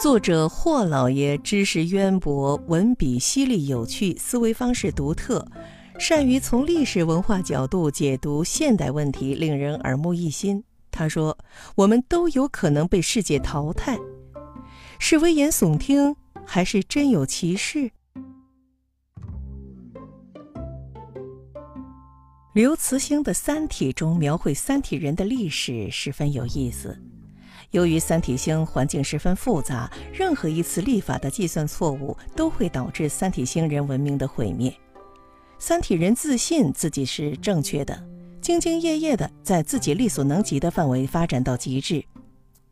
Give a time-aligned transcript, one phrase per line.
[0.00, 5.46] 作者霍老爷知识渊博，文笔犀利有趣，思维方式独特，
[5.98, 10.64] 善于从历史文化角度解读现代问题，令人耳目一新。
[10.90, 11.36] 他说
[11.76, 13.98] ：“我们都有可能被世界淘汰，
[14.98, 17.90] 是危言耸听，还是真有其事？”
[22.54, 26.98] 刘慈欣的《三体》中描绘三体人的历史十分有意思。
[27.70, 34.74] 由于三体星环境十分复杂，任何一次历法的计算错误都会导致三体星人文明的毁灭。
[35.58, 38.02] 三体人自信自己是正确的，
[38.42, 42.04] 兢兢业业地在自己力所能及的范围发展到极致。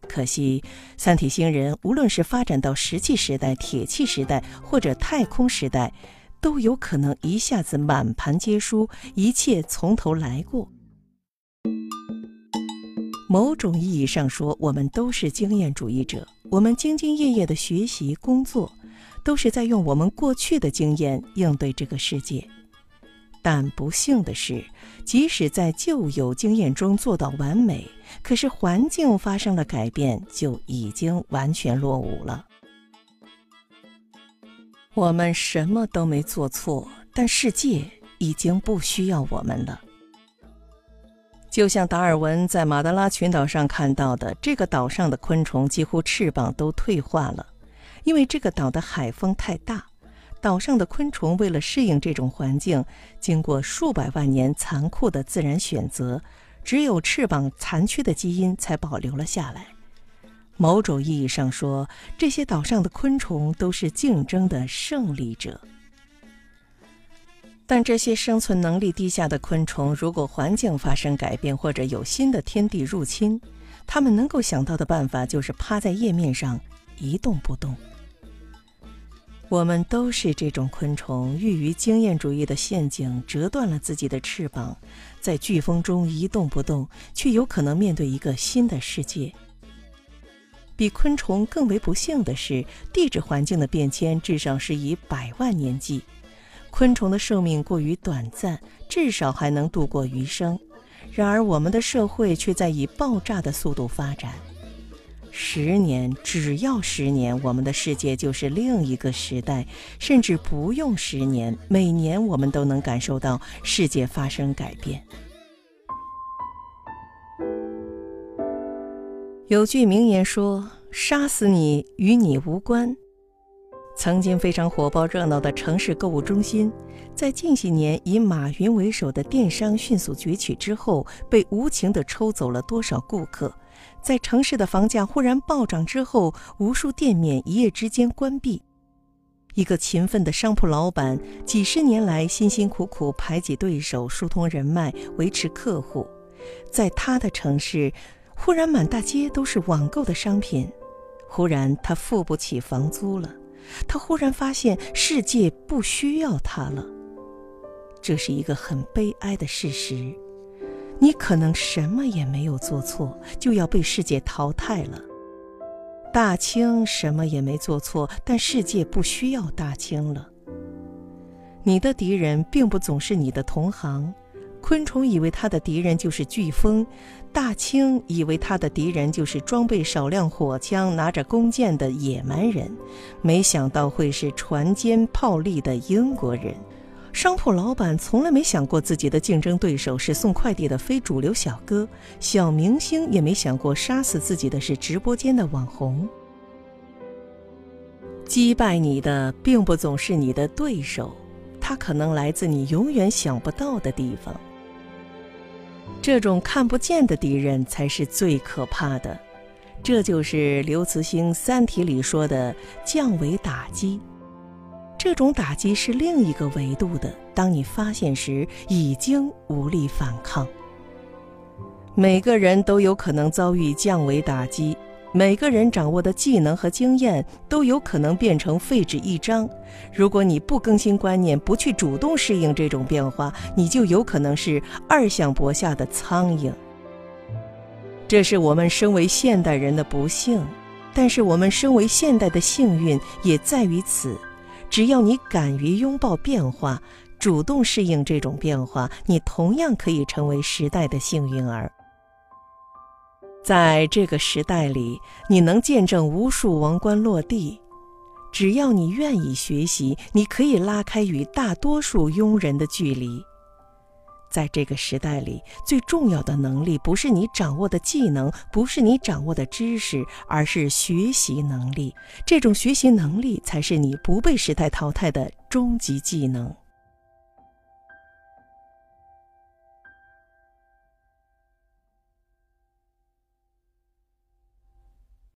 [0.08, 0.64] 可惜，
[0.96, 5.92] 三体星人无论是发展到石器时代、铁器时代或者太空时代，
[6.40, 10.68] 都有可能一下子满盘皆输，一切从头来过。
[13.30, 16.26] 某种意义上说，我们都是经验主义者。
[16.50, 18.72] 我们兢兢业业的学习、工作，
[19.22, 22.42] 都是在用我们过去的经验应对这个世界。
[23.42, 24.64] 但不幸的是，
[25.04, 27.86] 即使在旧有经验中做到完美，
[28.22, 32.46] 可是环境发生了改变，就已经完全落伍了。
[34.94, 37.84] 我们什么都没做错，但世界
[38.16, 39.80] 已经不需要我们了。
[41.50, 47.46] 就像达尔文在马德拉群岛上看到的，这个岛上的昆虫几乎翅膀都退化了，
[48.04, 49.84] 因为这个岛的海风太大。
[50.40, 52.84] 岛上的昆虫为了适应这种环境，
[53.18, 56.22] 经过数百万年残酷的自然选择，
[56.62, 59.66] 只有翅膀残缺的基因才保留了下来。
[60.56, 65.60] 某种意义上说，这些岛上的昆虫都是竞争的胜利者。
[67.70, 73.38] 但这些生存能力低下的昆虫，如果环境发生改变或者有新的天地入侵，
[73.86, 76.58] 它们能够想到的办法就是趴在叶面上
[76.98, 77.76] 一动不动。
[79.50, 84.74] 我们都是这种昆虫，遇于经验主义的陷阱，折断了自己的翅膀，
[85.20, 89.30] 在飓风中一动不动，却有可能面对一个新的世界。
[90.74, 96.02] 比昆虫更为不幸的是，地质环境的变迁至少是以百万年计。
[96.70, 100.58] 昆虫的寿命过于短暂，至少还能度过余生。
[101.12, 104.32] 然而，我们的社会却在以爆炸的速度发展。
[105.30, 109.64] 十年，只要十年，我们的世界就是另一个时代；
[109.98, 115.02] 甚至不用十年，每年我们都能感受到世界发生改变。
[119.46, 122.96] 有句名言说：“杀死你与你无关。”
[123.98, 126.72] 曾经非常火爆热闹的城市购物中心，
[127.16, 133.52] 在近些年以马云为首的电商迅速崛起之后，被无情地抽走了多少顾客？
[134.00, 138.62] 在城市的房价忽然暴涨之后，无数店面一夜之间关闭。
[139.54, 146.06] 一个勤奋的商铺老板，几十年来辛辛苦苦排挤对手、疏通人脉、维持客户，
[146.70, 147.92] 在他的城市，
[148.36, 150.70] 忽然满大街都是网购的商品，
[151.26, 153.28] 忽然他付不起房租了。
[153.86, 156.84] 他忽然发现世界不需要他了，
[158.00, 160.14] 这是一个很悲哀的事实。
[160.98, 165.00] 你可能什么也没有做错，就要被世界淘汰了。
[166.12, 170.28] 大清什么也没做错，但世界不需要大清了。
[171.62, 174.12] 你的敌人并不总是你的同行。
[174.68, 176.86] 昆虫以为它的敌人就是飓风，
[177.32, 182.70] 大清以为它的敌人就是装备少量火枪、拿着弓箭的野蛮人，
[183.22, 186.54] 没想到会是船坚炮利的英国人。
[187.14, 191.88] 商铺老板从来没想过自己的竞争对手是送快递的非主流小哥，
[192.20, 196.06] 小明星也没想过杀死自己的是直播间的网红。
[198.26, 201.10] 击败你的并不总是你的对手，
[201.58, 204.38] 他可能来自你永远想不到的地方。
[206.00, 209.18] 这种看不见的敌人才是最可怕的，
[209.82, 212.54] 这就是刘慈欣《三体》里说的
[212.84, 214.00] 降维打击。
[214.96, 220.46] 这种打击是另一个维度的，当你发现时，已经无力反抗。
[221.94, 224.76] 每个人都有可能遭遇降维打击。
[225.18, 229.50] 每个人掌握的技能和经验都有可能变成废纸一张。
[229.92, 236.52] 如果你不更新观念，不去主动适应这种变化，你就有可能是二向箔下的苍蝇。
[238.06, 240.40] 这是我们身为现代人的不幸，
[240.94, 244.16] 但是我们身为现代的幸运也在于此。
[244.70, 246.80] 只要你敢于拥抱变化，
[247.18, 251.72] 主动适应这种变化，你同样可以成为时代的幸运儿。
[253.42, 255.00] 在这个时代里，
[255.30, 257.58] 你能见证无数王冠落地。
[258.30, 263.24] 只要你愿意学习，你可以拉开与大多数庸人的距离。
[264.30, 271.94] 在这个时代里，最重要的能力不是你掌握的技能，不是你掌握的知识，而是学习能力。
[272.26, 276.54] 这种学习能力才是你不被时代淘汰的终极技能。